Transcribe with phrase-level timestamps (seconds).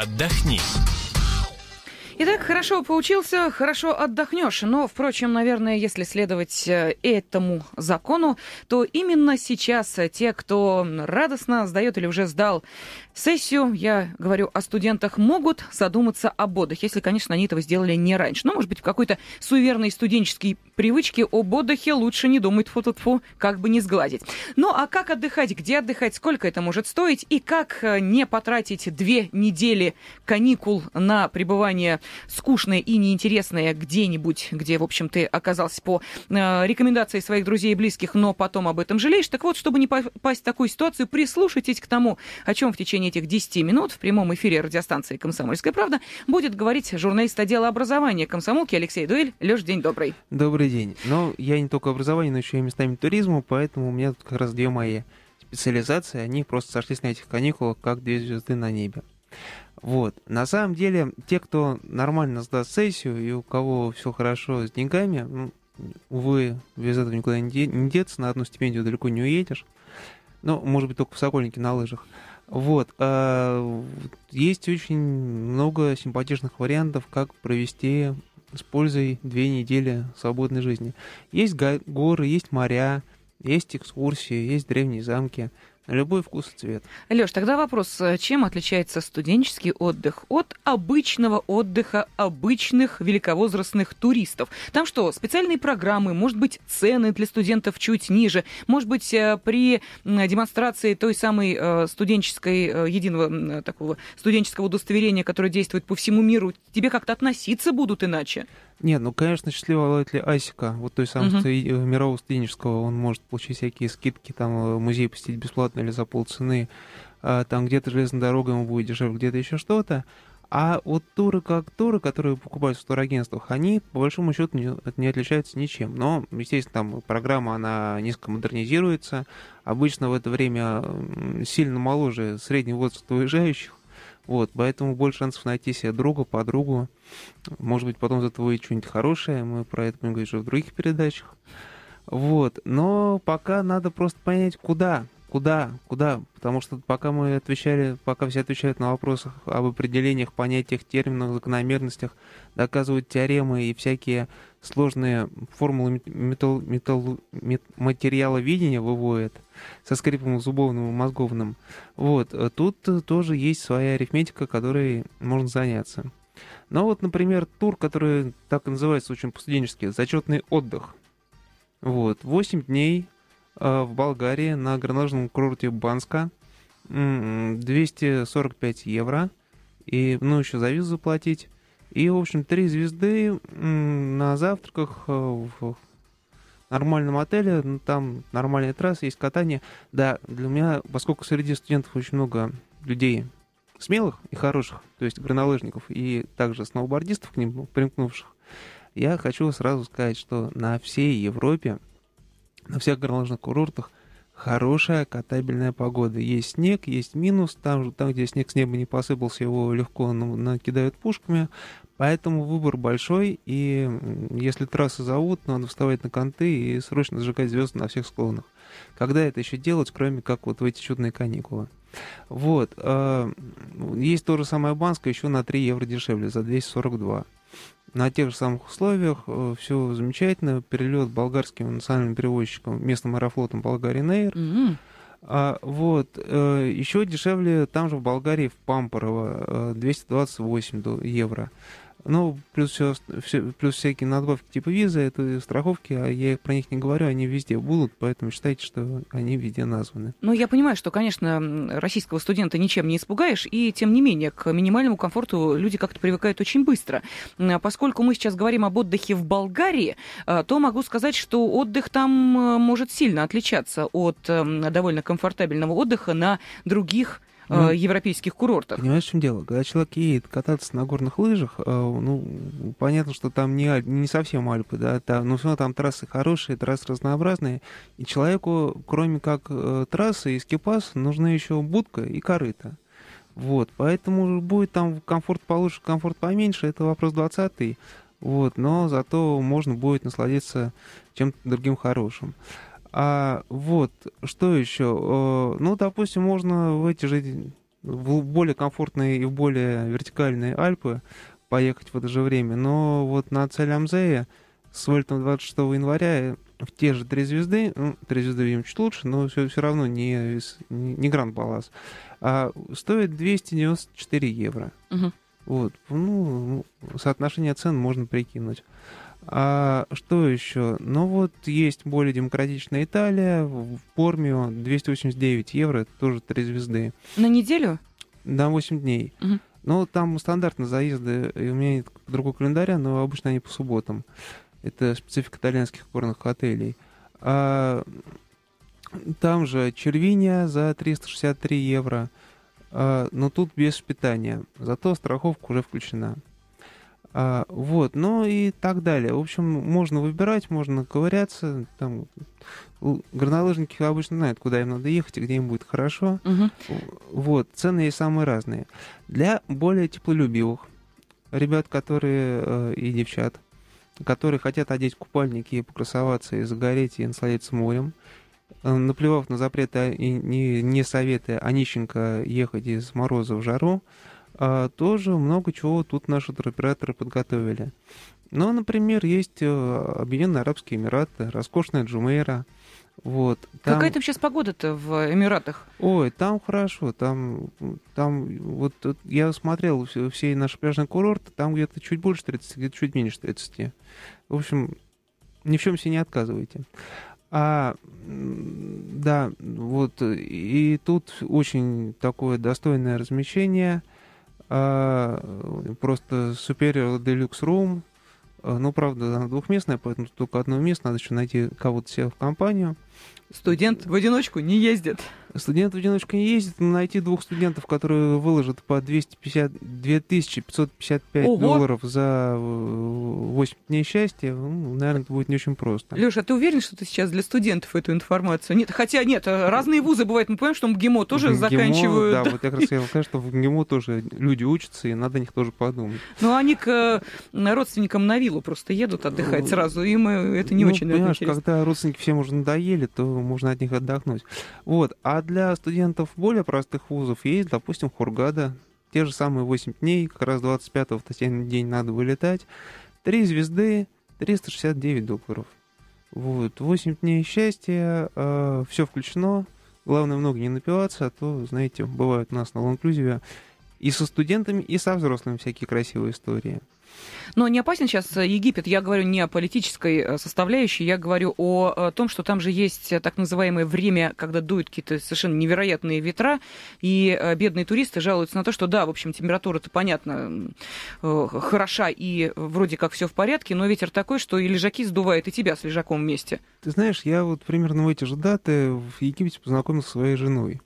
[0.00, 0.60] отдохни.
[2.16, 4.62] Итак, хорошо поучился, хорошо отдохнешь.
[4.62, 11.98] Но, впрочем, наверное, если следовать э, этому закону, то именно сейчас те, кто радостно сдает
[11.98, 12.62] или уже сдал
[13.14, 18.16] сессию, я говорю о студентах, могут задуматься об отдыхе, если, конечно, они этого сделали не
[18.16, 18.42] раньше.
[18.46, 23.22] Но, может быть, в какой-то суеверной студенческой привычке об отдыхе лучше не думать, -фу -фу,
[23.38, 24.22] как бы не сгладить.
[24.54, 28.94] Ну, а как отдыхать, где отдыхать, сколько это может стоить, и как э, не потратить
[28.94, 29.94] две недели
[30.24, 37.20] каникул на пребывание скучное и неинтересное где-нибудь, где, в общем, ты оказался по э, рекомендации
[37.20, 39.28] своих друзей и близких, но потом об этом жалеешь.
[39.28, 43.10] Так вот, чтобы не попасть в такую ситуацию, прислушайтесь к тому, о чем в течение
[43.10, 48.74] этих 10 минут в прямом эфире радиостанции «Комсомольская правда» будет говорить журналист отдела образования комсомолки
[48.74, 49.32] Алексей Дуэль.
[49.40, 50.14] Леш, день добрый.
[50.30, 50.96] Добрый день.
[51.04, 54.38] Но я не только образование, но еще и местами туризма, поэтому у меня тут как
[54.38, 55.02] раз две мои
[55.54, 59.02] специализации, они просто сошлись на этих каникулах, как две звезды на небе.
[59.84, 60.14] Вот.
[60.26, 65.26] На самом деле, те, кто нормально сдаст сессию и у кого все хорошо с деньгами,
[65.28, 65.50] ну,
[66.08, 69.66] увы, без этого никуда не, де- не деться, на одну стипендию далеко не уедешь.
[70.40, 72.06] Ну, может быть, только в Сокольнике на лыжах.
[72.46, 72.94] Вот.
[72.96, 73.84] А,
[74.30, 78.14] есть очень много симпатичных вариантов, как провести
[78.54, 80.94] с пользой две недели свободной жизни.
[81.30, 83.02] Есть горы, есть моря,
[83.38, 85.50] есть экскурсии, есть древние замки
[85.86, 86.84] любой вкус и цвет.
[87.10, 94.48] Леш, тогда вопрос, э, чем отличается студенческий отдых от обычного отдыха обычных великовозрастных туристов?
[94.72, 99.82] Там что, специальные программы, может быть, цены для студентов чуть ниже, может быть, э, при
[100.04, 106.90] демонстрации той самой э, студенческой, единого такого студенческого удостоверения, которое действует по всему миру, тебе
[106.90, 108.46] как-то относиться будут иначе?
[108.80, 111.84] Нет, ну, конечно, счастливый обладатель Асика, вот той самой uh-huh.
[111.84, 116.68] мирового студенческого, он может получить всякие скидки, там, музей посетить бесплатно или за полцены,
[117.22, 120.04] а, там где-то железная дорога ему будет дешевле, где-то еще что-то.
[120.50, 125.06] А вот туры как туры, которые покупаются в турагентствах, они, по большому счету, не, не
[125.08, 125.96] отличаются ничем.
[125.96, 129.24] Но, естественно, там программа, она низко модернизируется.
[129.64, 130.84] Обычно в это время
[131.44, 133.74] сильно моложе средний возраст уезжающих.
[134.26, 136.88] Вот, поэтому больше шансов найти себе друга, подругу.
[137.58, 139.44] Может быть, потом за и что-нибудь хорошее.
[139.44, 141.34] Мы про это будем говорить уже в других передачах.
[142.06, 148.28] Вот, но пока надо просто понять, куда куда, куда, потому что пока мы отвечали, пока
[148.28, 152.12] все отвечают на вопросы об определениях, понятиях, терминах, закономерностях,
[152.54, 154.28] доказывают теоремы и всякие
[154.60, 159.32] сложные формулы металл, металл, мет, материала видения выводят
[159.82, 161.56] со скрипом зубовным и мозговным.
[161.96, 166.12] Вот, тут тоже есть своя арифметика, которой можно заняться.
[166.70, 170.94] Но вот, например, тур, который так и называется очень по-студенчески, зачетный отдых.
[171.80, 173.13] Вот, 8 дней Э,
[173.56, 176.30] в Болгарии на горнолыжном курорте Банска
[176.88, 179.30] 245 евро.
[179.86, 181.48] И, ну, еще за визу заплатить.
[181.90, 185.76] И, в общем, три звезды на завтраках э, в
[186.70, 189.62] нормальном отеле, ну, там нормальная трасса, есть катание.
[189.92, 192.50] Да, для меня, поскольку среди студентов очень много
[192.84, 193.26] людей
[193.78, 198.26] смелых и хороших, то есть горнолыжников, и также сноубордистов к ним примкнувших,
[198.94, 201.78] я хочу сразу сказать, что на всей Европе
[202.68, 203.90] на всех горнолыжных курортах
[204.34, 206.18] хорошая катабельная погода.
[206.18, 210.96] Есть снег, есть минус, там, там где снег с неба не посыпался, его легко накидают
[210.96, 211.48] пушками,
[211.96, 213.88] поэтому выбор большой, и
[214.30, 218.44] если трассы зовут, надо вставать на конты и срочно зажигать звезды на всех склонах.
[218.98, 221.68] Когда это еще делать, кроме как вот в эти чудные каникулы?
[222.28, 222.72] Вот.
[222.76, 223.32] Э,
[223.94, 227.24] есть то же самое Банское, еще на 3 евро дешевле, за 242
[227.94, 234.10] на тех же самых условиях, э, все замечательно, перелет болгарским национальным перевозчиком, местным аэрофлотом Болгарин
[234.10, 234.32] Эйр.
[234.32, 234.76] Mm-hmm.
[235.26, 241.50] А, вот, э, еще дешевле там же в Болгарии, в Пампорово, э, 228 евро.
[242.04, 246.70] Ну, плюс, все, все, плюс всякие надбавки типа визы, это страховки, а я про них
[246.70, 250.14] не говорю, они везде будут, поэтому считайте, что они везде названы.
[250.20, 251.40] Ну, я понимаю, что, конечно,
[251.80, 256.40] российского студента ничем не испугаешь, и тем не менее, к минимальному комфорту люди как-то привыкают
[256.40, 257.02] очень быстро.
[257.62, 259.96] Поскольку мы сейчас говорим об отдыхе в Болгарии,
[260.26, 265.72] э, то могу сказать, что отдых там э, может сильно отличаться от эм, довольно комфортабельного
[265.72, 268.78] отдыха на других ну, э, европейских курортах.
[268.78, 269.44] Понимаешь, в чем дело?
[269.44, 274.48] Когда человек едет кататься на горных лыжах, э, ну, понятно, что там не, не совсем
[274.48, 277.62] Альпы, да, там, но все равно там трассы хорошие, трассы разнообразные,
[277.96, 282.76] и человеку, кроме как э, трассы и скипас, нужны еще будка и корыто.
[283.34, 287.76] Вот, поэтому будет там комфорт получше, комфорт поменьше, это вопрос 20
[288.24, 290.72] вот, но зато можно будет насладиться
[291.12, 292.34] чем-то другим хорошим.
[292.96, 293.90] А вот,
[294.22, 295.56] что еще?
[295.58, 297.50] Ну, допустим, можно в эти же
[297.82, 301.02] в более комфортные и в более вертикальные Альпы
[301.48, 302.54] поехать в это же время.
[302.54, 304.28] Но вот на цель Амзея
[304.70, 309.08] с вылетом 26 января в те же три звезды, ну, три звезды, видимо, чуть лучше,
[309.08, 311.72] но все, все равно не, не, не Гранд Палас,
[312.20, 314.70] а стоит 294 евро.
[314.90, 315.12] Мгм.
[315.46, 316.64] Вот, ну,
[316.96, 318.62] соотношение цен можно прикинуть.
[319.26, 320.76] А что еще?
[320.80, 326.92] Ну вот есть более демократичная Италия, в Пормио 289 евро, это тоже три звезды.
[327.16, 327.78] На неделю?
[328.24, 329.12] На 8 дней.
[329.20, 329.40] Мгм.
[329.64, 334.04] Ну, там стандартно заезды, и у меня нет другого календаря, но обычно они по субботам.
[334.62, 336.76] Это специфика итальянских горных отелей.
[337.20, 337.82] А,
[339.20, 342.10] там же Червиния за 363 евро,
[342.70, 344.42] а, но тут без питания.
[344.58, 346.16] Зато страховка уже включена.
[347.16, 349.14] А, вот, ну и так далее.
[349.14, 351.64] В общем, можно выбирать, можно ковыряться.
[351.78, 352.06] Там,
[353.12, 356.18] горнолыжники обычно знают, куда им надо ехать и где им будет хорошо.
[356.24, 356.50] Мгм.
[357.12, 358.66] Вот, цены есть самые разные.
[359.06, 360.66] Для более теплолюбивых
[361.30, 363.40] ребят, которые э, и девчат,
[364.04, 367.92] которые хотят одеть купальники и покрасоваться, и загореть, и насладиться морем,
[368.64, 373.42] э, наплевав на запреты а, и не, не советы, а нищенко ехать из мороза в
[373.42, 374.13] жару, а,
[374.76, 377.72] тоже много чего тут наши туроператоры подготовили.
[378.30, 379.46] Ну, например, есть э,
[379.96, 382.46] Объединенные Арабские Эмираты, роскошная Джумейра.
[383.02, 385.66] Вот, там- Какая там сейчас погода-то в Эмиратах?
[385.78, 387.48] Ой, там хорошо, там,
[387.94, 388.72] там вот
[389.04, 393.20] я смотрел все, все наши пляжные курорты, там где-то чуть больше 30, где-то чуть меньше
[393.20, 393.72] 30.
[394.28, 394.76] В общем,
[395.44, 396.62] ни в чем себе не отказывайте.
[397.30, 397.74] А,
[398.06, 403.82] да, вот, и тут очень такое достойное размещение,
[404.48, 405.18] а,
[405.80, 407.82] просто Superior Deluxe Room,
[408.42, 412.14] А, ну, правда, она двухместная, поэтому только одно место, надо еще найти кого-то себе в
[412.14, 412.76] компанию.
[413.32, 415.00] Студент в одиночку не ездит.
[415.36, 421.36] Студент в одиночку не ездит, но найти двух студентов, которые выложат по 250, 2555 Ого!
[421.38, 425.96] долларов за 8 дней счастья, ну, наверное, это будет не очень просто.
[425.96, 428.56] Леша, а ты уверен, что ты сейчас для студентов эту информацию?
[428.56, 430.28] Нет, хотя нет, э, разные вузы бывают.
[430.28, 432.12] Мы понимаем, что МГИМО тоже МГИМО, заканчивают.
[432.12, 435.16] Да, вот я как раз хотел сказать, что в МГИМО тоже люди учатся, и надо
[435.16, 435.98] о них тоже подумать.
[436.20, 436.68] Но они к
[437.32, 439.82] э, родственникам на виллу просто едут отдыхать сразу.
[439.82, 441.42] Им э, это не Ну, очень, наверное, понимаешь, интересно.
[441.42, 444.24] когда родственники всем уже надоели, то можно от них отдохнуть.
[444.64, 444.96] Вот.
[445.02, 448.56] А для студентов более простых вузов есть, допустим, Хургада.
[448.92, 452.46] Те же самые 8 дней, как раз 25-го в татьянин день надо вылетать.
[453.02, 453.88] Три звезды,
[454.18, 455.46] 369 долларов.
[456.12, 456.60] Вот.
[456.60, 458.08] 8 дней счастья,
[458.68, 459.46] все включено.
[459.84, 463.20] Главное, много не напиваться, а то, знаете, бывают у нас на лонг-инклюзиве
[463.84, 466.60] и со студентами, и со взрослыми всякие красивые истории.
[467.36, 468.66] Но не опасен сейчас э, Египет.
[468.66, 472.50] Я говорю не о политической э, составляющей, я говорю о, э, том, что там же
[472.50, 476.40] есть так называемое время, когда дуют какие-то совершенно невероятные ветра,
[476.80, 480.48] и бедные туристы жалуются на то, что да, в общем, температура-то, понятно,
[481.02, 485.32] хороша и вроде как все в порядке, но ветер такой, что и лежаки сдувает, и
[485.32, 486.40] тебя с лежаком вместе.
[486.62, 490.62] Ты знаешь, я вот примерно в эти же даты в Египте познакомился со своей женой.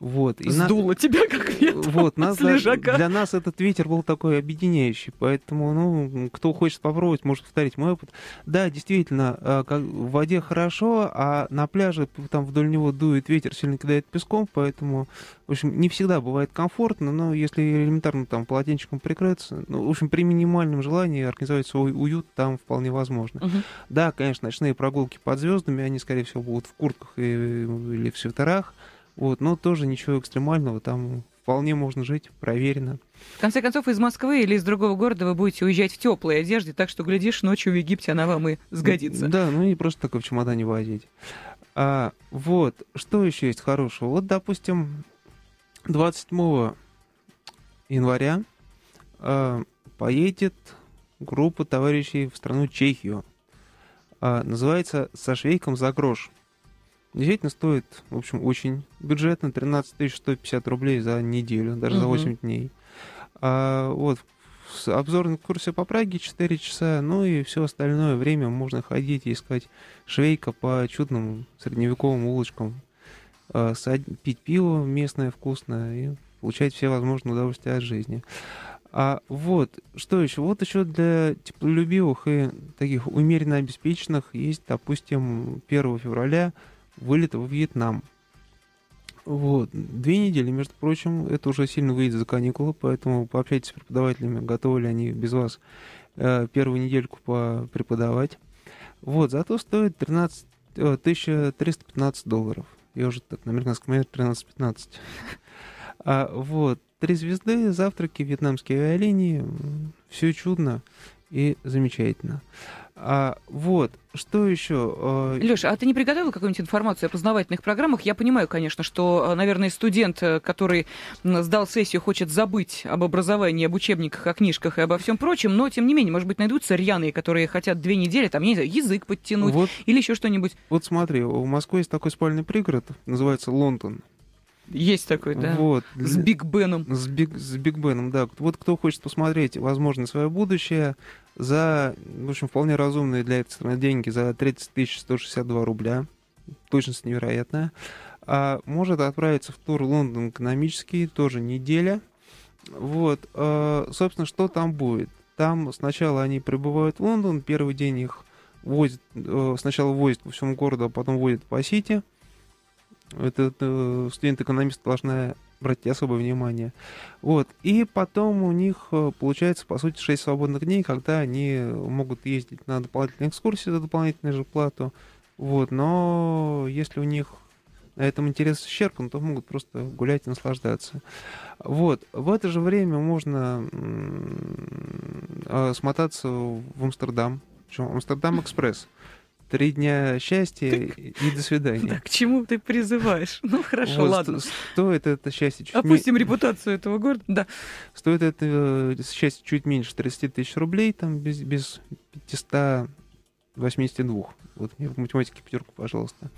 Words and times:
Вот. 0.00 0.40
И 0.40 0.48
на- 0.48 0.64
Сдуло 0.64 0.94
тебя 0.94 1.28
как 1.28 1.50
ветром 1.60 1.82
Вот, 1.82 2.16
нас, 2.16 2.38
с 2.38 2.40
лежака. 2.40 2.96
для 2.96 3.10
нас 3.10 3.34
этот 3.34 3.60
ветер 3.60 3.86
был 3.86 4.02
такой 4.02 4.38
объединяющий, 4.38 5.12
поэтому, 5.18 5.74
ну, 5.74 6.30
кто 6.32 6.54
хочет 6.54 6.80
попробовать, 6.80 7.26
может 7.26 7.44
повторить 7.44 7.76
мой 7.76 7.92
опыт. 7.92 8.08
Да, 8.46 8.70
действительно, 8.70 9.36
а, 9.42 9.62
как- 9.62 9.82
в 9.82 10.10
воде 10.10 10.40
хорошо, 10.40 11.10
а 11.12 11.46
на 11.50 11.66
пляже 11.66 12.08
там 12.30 12.46
вдоль 12.46 12.70
него 12.70 12.92
дует 12.92 13.28
ветер, 13.28 13.54
сильно 13.54 13.76
кидает 13.76 14.06
песком, 14.06 14.48
поэтому, 14.50 15.06
в 15.46 15.52
общем, 15.52 15.78
не 15.78 15.90
всегда 15.90 16.22
бывает 16.22 16.48
комфортно, 16.50 17.12
но 17.12 17.34
если 17.34 17.60
элементарно 17.62 18.24
там 18.24 18.46
полотенчиком 18.46 19.00
прикрыться, 19.00 19.64
ну, 19.68 19.84
в 19.86 19.90
общем, 19.90 20.08
при 20.08 20.22
минимальном 20.24 20.82
желании 20.82 21.24
организовать 21.24 21.66
свой 21.66 21.92
уют 21.92 22.26
там 22.34 22.56
вполне 22.56 22.90
возможно. 22.90 23.40
Мгм. 23.44 23.62
Да, 23.90 24.12
конечно, 24.12 24.46
ночные 24.46 24.72
прогулки 24.72 25.18
под 25.22 25.38
звездами, 25.38 25.84
они, 25.84 25.98
скорее 25.98 26.24
всего, 26.24 26.42
будут 26.42 26.66
в 26.68 26.72
куртках 26.72 27.12
и- 27.16 27.22
или 27.64 28.08
в 28.10 28.16
свитерах, 28.16 28.72
вот, 29.16 29.40
но 29.40 29.56
тоже 29.56 29.86
ничего 29.86 30.18
экстремального, 30.18 30.80
там 30.80 31.22
вполне 31.42 31.74
можно 31.74 32.04
жить, 32.04 32.30
проверено. 32.40 32.98
В 33.36 33.40
конце 33.40 33.60
концов, 33.60 33.88
из 33.88 33.98
Москвы 33.98 34.42
или 34.42 34.54
из 34.54 34.62
другого 34.62 34.94
города 34.94 35.26
вы 35.26 35.34
будете 35.34 35.64
уезжать 35.64 35.92
в 35.92 35.98
теплой 35.98 36.40
одежде, 36.40 36.72
так 36.72 36.88
что, 36.88 37.02
глядишь, 37.02 37.42
ночью 37.42 37.72
в 37.72 37.76
Египте 37.76 38.12
она 38.12 38.26
вам 38.26 38.48
и 38.48 38.58
сгодится. 38.70 39.28
Да, 39.28 39.50
ну 39.50 39.64
и 39.64 39.74
просто 39.74 40.02
такой 40.02 40.20
в 40.20 40.24
чемодане 40.24 40.64
возить. 40.64 41.08
А, 41.74 42.12
вот, 42.30 42.82
что 42.94 43.24
еще 43.24 43.48
есть 43.48 43.60
хорошего? 43.60 44.10
Вот, 44.10 44.26
допустим, 44.26 45.04
27 45.86 46.72
января 47.88 48.42
а, 49.18 49.62
поедет 49.98 50.54
группа 51.18 51.64
товарищей 51.64 52.28
в 52.28 52.36
страну 52.36 52.66
Чехию. 52.66 53.24
А, 54.20 54.42
называется 54.42 55.10
«Со 55.14 55.34
швейком 55.34 55.76
за 55.76 55.92
грош». 55.92 56.30
Действительно 57.12 57.50
стоит, 57.50 57.84
в 58.10 58.16
общем, 58.18 58.44
очень 58.44 58.84
бюджетно, 59.00 59.50
13 59.50 60.14
150 60.14 60.68
рублей 60.68 61.00
за 61.00 61.20
неделю, 61.22 61.74
даже 61.76 61.96
за 61.96 62.02
Мгм. 62.02 62.10
8 62.10 62.36
дней. 62.36 62.70
А, 63.40 63.90
вот, 63.92 64.20
с- 64.72 64.86
обзорный 64.88 65.36
курсе 65.38 65.72
по 65.72 65.84
Праге 65.84 66.20
4 66.20 66.56
часа, 66.56 67.00
ну 67.02 67.24
и 67.24 67.42
все 67.42 67.64
остальное 67.64 68.14
время 68.14 68.48
можно 68.48 68.80
ходить 68.82 69.26
и 69.26 69.32
искать 69.32 69.68
швейка 70.06 70.52
по 70.52 70.86
чудным 70.88 71.46
средневековым 71.58 72.26
улочкам, 72.26 72.80
а, 73.52 73.74
сад- 73.74 74.02
пить 74.22 74.38
пиво 74.38 74.84
местное 74.84 75.32
вкусное 75.32 75.94
и 76.12 76.16
получать 76.40 76.74
все 76.74 76.88
возможные 76.88 77.32
удовольствия 77.32 77.72
от 77.72 77.82
жизни. 77.82 78.22
А 78.92 79.20
вот, 79.28 79.70
что 79.96 80.20
еще? 80.22 80.42
Вот 80.42 80.62
еще 80.62 80.84
для 80.84 81.34
теплолюбивых 81.42 82.22
и 82.26 82.50
таких 82.78 83.06
умеренно 83.08 83.56
обеспеченных 83.56 84.30
есть, 84.32 84.62
допустим, 84.68 85.60
1 85.68 85.98
февраля 85.98 86.52
вылет 87.00 87.34
во 87.34 87.46
Вьетнам. 87.46 88.02
Вот. 89.24 89.70
Две 89.72 90.18
недели, 90.18 90.50
между 90.50 90.74
прочим, 90.74 91.26
это 91.26 91.50
уже 91.50 91.66
сильно 91.66 91.92
выйдет 91.92 92.18
за 92.18 92.24
каникулы, 92.24 92.72
поэтому 92.72 93.26
пообщайтесь 93.26 93.70
с 93.70 93.72
преподавателями, 93.72 94.44
готовы 94.44 94.80
ли 94.80 94.88
они 94.88 95.12
без 95.12 95.32
вас 95.32 95.60
э, 96.16 96.46
первую 96.52 96.82
недельку 96.82 97.18
преподавать. 97.72 98.38
Вот, 99.02 99.30
зато 99.30 99.58
стоит 99.58 99.96
13, 99.98 100.46
э, 100.76 100.82
1315 100.94 102.26
долларов. 102.26 102.66
Я 102.94 103.08
уже 103.08 103.20
так 103.20 103.44
на 103.44 103.52
американском 103.52 103.94
манере 103.94 104.08
13-15. 104.12 104.88
А, 106.02 106.32
вот, 106.32 106.80
три 106.98 107.14
звезды, 107.14 107.72
завтраки, 107.72 108.22
вьетнамские 108.22 108.80
авиалинии, 108.80 109.44
все 110.08 110.32
чудно 110.32 110.80
и 111.30 111.58
замечательно. 111.62 112.40
А, 112.96 113.38
вот, 113.48 113.92
что 114.14 114.46
еще? 114.46 114.94
А, 114.98 115.36
Леша, 115.38 115.70
а 115.70 115.76
ты 115.76 115.86
не 115.86 115.94
приготовил 115.94 116.32
какую-нибудь 116.32 116.60
информацию 116.60 117.06
о 117.06 117.10
познавательных 117.10 117.62
программах? 117.62 118.02
Я 118.02 118.14
понимаю, 118.14 118.48
конечно, 118.48 118.84
что, 118.84 119.30
а, 119.30 119.34
наверное, 119.34 119.70
студент, 119.70 120.22
э, 120.22 120.40
который 120.40 120.86
сдал 121.22 121.66
сессию, 121.66 122.02
хочет 122.02 122.30
забыть 122.30 122.82
об 122.84 123.02
образовании, 123.04 123.66
об 123.66 123.74
учебниках, 123.74 124.26
о 124.26 124.34
книжках 124.34 124.78
и 124.78 124.82
обо 124.82 124.98
всем 124.98 125.16
прочем, 125.16 125.56
но, 125.56 125.68
тем 125.68 125.86
не 125.86 125.94
менее, 125.94 126.12
может 126.12 126.28
быть, 126.28 126.38
найдутся 126.38 126.74
рьяные, 126.74 127.12
которые 127.12 127.46
хотят 127.46 127.80
две 127.80 127.96
недели, 127.96 128.28
там, 128.28 128.42
не 128.42 128.54
знаю, 128.54 128.70
язык 128.70 129.06
подтянуть 129.06 129.54
вот, 129.54 129.70
или 129.86 129.98
еще 129.98 130.14
что-нибудь. 130.14 130.52
Вот 130.68 130.84
смотри, 130.84 131.22
у 131.22 131.44
Москвы 131.46 131.80
есть 131.80 131.90
такой 131.90 132.10
спальный 132.10 132.44
пригород, 132.44 132.84
называется 133.06 133.50
Лондон. 133.50 134.02
Есть 134.70 135.08
такой, 135.08 135.34
да. 135.34 135.56
Вот. 135.56 135.84
С 135.96 136.16
Биг 136.16 136.44
Беном. 136.44 136.86
С 136.88 137.08
Биг, 137.08 137.36
с 137.36 137.56
Биг 137.56 137.76
Беном, 137.76 138.10
да. 138.10 138.28
Вот 138.38 138.56
кто 138.56 138.76
хочет 138.76 139.02
посмотреть, 139.02 139.56
возможно, 139.56 140.06
свое 140.06 140.30
будущее 140.30 140.96
за, 141.36 141.94
в 142.04 142.30
общем, 142.30 142.48
вполне 142.48 142.76
разумные 142.76 143.24
для 143.24 143.40
этой 143.40 143.50
страны 143.50 143.76
деньги, 143.76 144.10
за 144.10 144.32
30 144.32 144.70
162 145.00 145.64
рубля, 145.64 146.06
точность 146.68 147.04
невероятная, 147.04 147.72
а 148.22 148.60
может 148.64 149.00
отправиться 149.00 149.52
в 149.52 149.56
тур 149.56 149.82
Лондон 149.82 150.28
экономический, 150.28 151.06
тоже 151.06 151.40
неделя. 151.40 152.00
Вот, 152.70 153.28
а, 153.34 153.88
собственно, 153.92 154.26
что 154.26 154.48
там 154.48 154.72
будет? 154.72 155.08
Там 155.36 155.72
сначала 155.72 156.22
они 156.22 156.38
прибывают 156.38 156.98
в 156.98 157.02
Лондон, 157.02 157.40
первый 157.40 157.74
день 157.74 157.98
их 158.00 158.24
возят, 158.62 159.00
э, 159.14 159.56
сначала 159.58 159.92
возят 159.92 160.20
по 160.20 160.30
всему 160.30 160.54
городу, 160.54 160.84
а 160.84 160.88
потом 160.90 161.16
возят 161.16 161.42
по 161.44 161.62
Сити. 161.62 162.02
Это, 163.18 163.44
это 163.44 164.08
студент-экономист 164.12 164.82
должна 164.84 165.34
брать 165.60 165.86
особое 165.86 166.18
внимание. 166.18 166.72
Вот. 167.22 167.48
И 167.62 167.84
потом 167.84 168.42
у 168.42 168.52
них 168.52 168.88
э, 168.92 169.10
получается, 169.18 169.66
по 169.66 169.78
сути, 169.78 170.00
6 170.00 170.22
свободных 170.22 170.64
дней, 170.64 170.82
когда 170.82 171.18
они 171.18 171.58
могут 171.58 172.24
ездить 172.24 172.66
на 172.66 172.80
дополнительные 172.80 173.28
экскурсии 173.28 173.70
за 173.70 173.80
дополнительную 173.80 174.34
же 174.34 174.44
плату. 174.44 174.94
Вот. 175.36 175.70
Но 175.70 176.66
если 176.68 177.00
у 177.00 177.04
них 177.04 177.28
на 177.96 178.02
этом 178.04 178.28
интерес 178.28 178.64
исчерпан, 178.64 179.10
то 179.10 179.20
могут 179.20 179.44
просто 179.46 179.82
гулять 179.82 180.22
и 180.26 180.30
наслаждаться. 180.30 181.02
Вот. 181.58 182.02
В 182.12 182.30
это 182.30 182.48
же 182.48 182.60
время 182.60 182.98
можно 182.98 183.68
э, 185.46 185.72
смотаться 185.74 186.28
в 186.28 186.82
Амстердам, 186.82 187.42
причем 187.68 187.92
Амстердам 187.92 188.40
Экспресс. 188.40 188.88
Три 189.50 189.72
дня 189.72 190.18
счастья 190.20 190.70
так, 190.70 190.98
и 190.98 191.30
до 191.34 191.42
свидания. 191.42 191.88
Да, 191.88 192.00
к 192.00 192.08
чему 192.08 192.46
ты 192.46 192.60
призываешь? 192.60 193.40
Ну, 193.42 193.64
хорошо, 193.64 194.02
вот, 194.02 194.10
ладно. 194.10 194.38
Стоит 194.72 195.08
это 195.08 195.32
счастье 195.32 195.66
чуть 195.66 195.74
Опустим 195.74 196.14
ми... 196.14 196.20
репутацию 196.20 196.76
этого 196.76 196.98
города, 196.98 197.24
да. 197.26 197.48
Стоит 197.92 198.22
это 198.22 198.46
э, 198.46 198.94
счастье 199.02 199.42
чуть 199.44 199.66
меньше 199.66 199.92
30 199.96 200.34
тысяч 200.34 200.56
рублей, 200.56 200.92
там, 200.92 201.18
без, 201.18 201.42
без 201.42 201.80
582. 202.30 204.34
Вот 204.54 204.78
мне 204.78 204.88
в 204.88 204.96
математике 204.98 205.42
пятерку, 205.44 205.72
пожалуйста. 205.74 206.30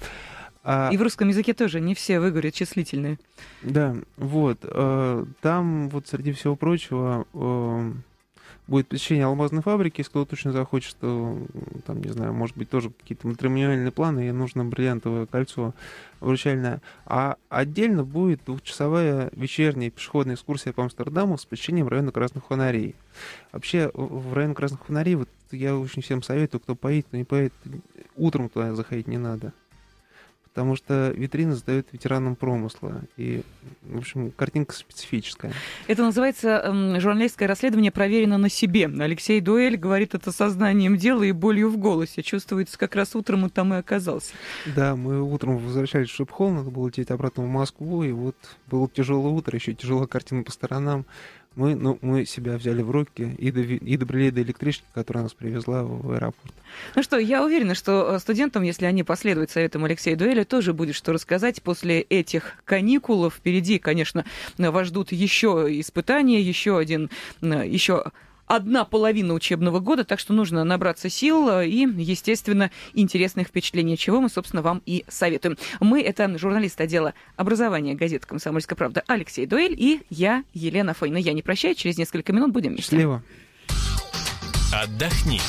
А... 0.65 0.89
И 0.91 0.97
в 0.97 1.03
русском 1.03 1.29
языке 1.29 1.53
тоже 1.53 1.81
не 1.81 1.95
все 1.95 2.19
выговорят 2.19 2.55
числительные. 2.55 3.19
Да, 3.63 3.95
вот. 4.17 4.61
Э, 4.63 5.27
там 5.43 5.91
вот 5.91 6.09
среди 6.09 6.33
всего 6.33 6.57
прочего 6.57 7.27
э, 7.35 7.93
будет 8.67 8.89
посещение 8.89 9.27
алмазной 9.27 9.63
фабрики, 9.63 10.01
если 10.01 10.11
кто-то 10.11 10.31
точно 10.31 10.53
захочет, 10.53 10.97
то, 11.01 11.39
там, 11.87 12.01
не 12.01 12.11
знаю, 12.11 12.33
может 12.33 12.57
быть, 12.57 12.71
тоже 12.71 12.91
какие-то 12.91 13.27
матримониальные 13.27 13.91
планы, 13.91 14.29
и 14.29 14.33
нужно 14.33 14.65
бриллиантовое 14.65 15.27
кольцо 15.27 15.75
вручальное. 16.21 16.81
А 17.05 17.37
отдельно 17.49 18.05
будет 18.05 18.41
двухчасовая 18.47 19.31
вечерняя 19.33 19.91
пешеходная 19.91 20.37
экскурсия 20.37 20.73
по 20.73 20.85
Амстердаму 20.85 21.39
с 21.39 21.45
посещением 21.45 21.89
района 21.89 22.13
Красных 22.13 22.47
Фонарей. 22.47 22.95
Вообще, 23.51 23.91
в 23.95 24.33
район 24.33 24.55
Красных 24.55 24.85
Фонарей, 24.87 25.17
вот 25.17 25.29
я 25.51 25.77
очень 25.77 26.03
всем 26.03 26.23
советую, 26.23 26.61
кто 26.61 26.75
поедет, 26.75 27.07
кто 27.09 27.17
не 27.17 27.25
поедет, 27.25 27.53
утром 28.17 28.49
туда 28.49 28.75
заходить 28.75 29.09
не 29.09 29.19
надо 29.19 29.53
потому 30.53 30.77
что 30.77 31.13
витрина 31.17 31.55
сдает 31.55 31.89
ветеранам 31.93 32.37
промысла. 32.37 33.01
И, 33.17 33.43
в 33.83 33.97
общем, 33.97 34.31
картинка 34.31 34.75
специфическая. 34.75 35.53
Это 35.87 36.03
называется 36.03 36.63
э, 36.63 37.01
журналистское 37.01 37.49
расследование 37.49 37.91
проверено 37.91 38.37
на 38.37 38.51
себе. 38.51 38.85
Алексей 38.87 39.41
Дуэль 39.41 39.79
говорит 39.79 40.15
это 40.15 40.31
сознанием 40.31 40.99
дела 40.99 41.23
и 41.23 41.33
болью 41.33 41.71
в 41.71 41.79
голосе. 41.79 42.23
Чувствуется, 42.23 42.79
как 42.79 42.95
раз 42.97 43.17
утром 43.17 43.45
он 43.45 43.51
там 43.51 43.73
и 43.73 43.79
оказался. 43.79 44.35
Да, 44.77 44.95
мы 44.95 45.23
утром 45.23 45.57
возвращались 45.57 46.11
в 46.11 46.15
Шипхол, 46.15 46.51
надо 46.51 46.71
было 46.71 46.89
лететь 46.89 47.11
обратно 47.11 47.45
в 47.45 47.49
Москву, 47.49 48.05
и 48.05 48.13
вот 48.13 48.37
было 48.67 48.89
тяжелое 48.91 49.33
утро, 49.33 49.57
еще 49.57 49.73
тяжелая 49.73 50.07
картина 50.07 50.43
по 50.43 50.53
сторонам 50.53 51.07
мы, 51.55 51.75
ну, 51.75 51.99
мы 52.01 52.25
себя 52.25 52.57
взяли 52.57 52.83
в 52.83 52.91
руки 52.91 53.35
и, 53.39 53.51
до, 53.51 53.61
и 53.61 53.97
добрели 53.97 54.31
до 54.31 54.43
электрички, 54.43 54.85
которая 54.95 55.25
нас 55.25 55.35
привезла 55.35 55.85
в 55.85 56.13
аэропорт. 56.13 56.55
Ну 56.95 57.03
что, 57.03 57.19
я 57.19 57.45
уверена, 57.45 57.75
что 57.75 58.15
э, 58.15 58.19
студентам, 58.19 58.63
если 58.63 58.87
они 58.87 59.03
последуют 59.03 59.51
советам 59.51 59.85
Алексея 59.85 60.17
Дуэля, 60.17 60.45
тоже 60.45 60.73
будет 60.73 60.95
что 60.95 61.13
рассказать 61.13 61.63
после 61.63 62.01
этих 62.01 62.63
каникул. 62.65 63.31
Впереди, 63.31 63.79
конечно, 63.79 64.25
вас 64.59 64.89
ждут 64.89 65.13
еще 65.13 65.67
испытания, 65.69 66.41
еще 66.41 66.79
один, 66.79 67.11
э, 67.43 67.67
еще 67.67 68.05
одна 68.55 68.85
половина 68.85 69.33
учебного 69.33 69.81
года, 69.81 70.05
так 70.05 70.19
что 70.19 70.35
нужно 70.35 70.63
набраться 70.65 71.09
сил 71.09 71.49
э, 71.49 71.69
и, 71.69 71.89
естественно, 71.97 72.71
интересных 72.93 73.49
впечатлений, 73.49 73.97
чего 73.97 74.21
мы, 74.21 74.29
собственно, 74.29 74.61
вам 74.61 74.83
и 74.85 75.05
советуем. 75.09 75.57
Мы— 75.81 76.03
это 76.03 76.39
журналист 76.39 76.81
отдела 76.81 77.15
образования 77.37 77.95
газеты 77.95 78.27
«Комсомольская 78.27 78.77
правда» 78.77 79.03
Алексей 79.07 79.47
Дуэль 79.47 79.75
и 79.77 80.03
я, 80.11 80.45
Елена 80.53 80.93
Фойна. 80.93 81.17
Я 81.17 81.33
не 81.33 81.43
прощаюсь, 81.43 81.79
через 81.79 81.97
несколько 81.97 82.33
минут 82.33 82.53
будем 82.53 82.73
вместе. 82.73 82.91
Счастливо. 82.91 83.23
Отдохни. 84.73 85.41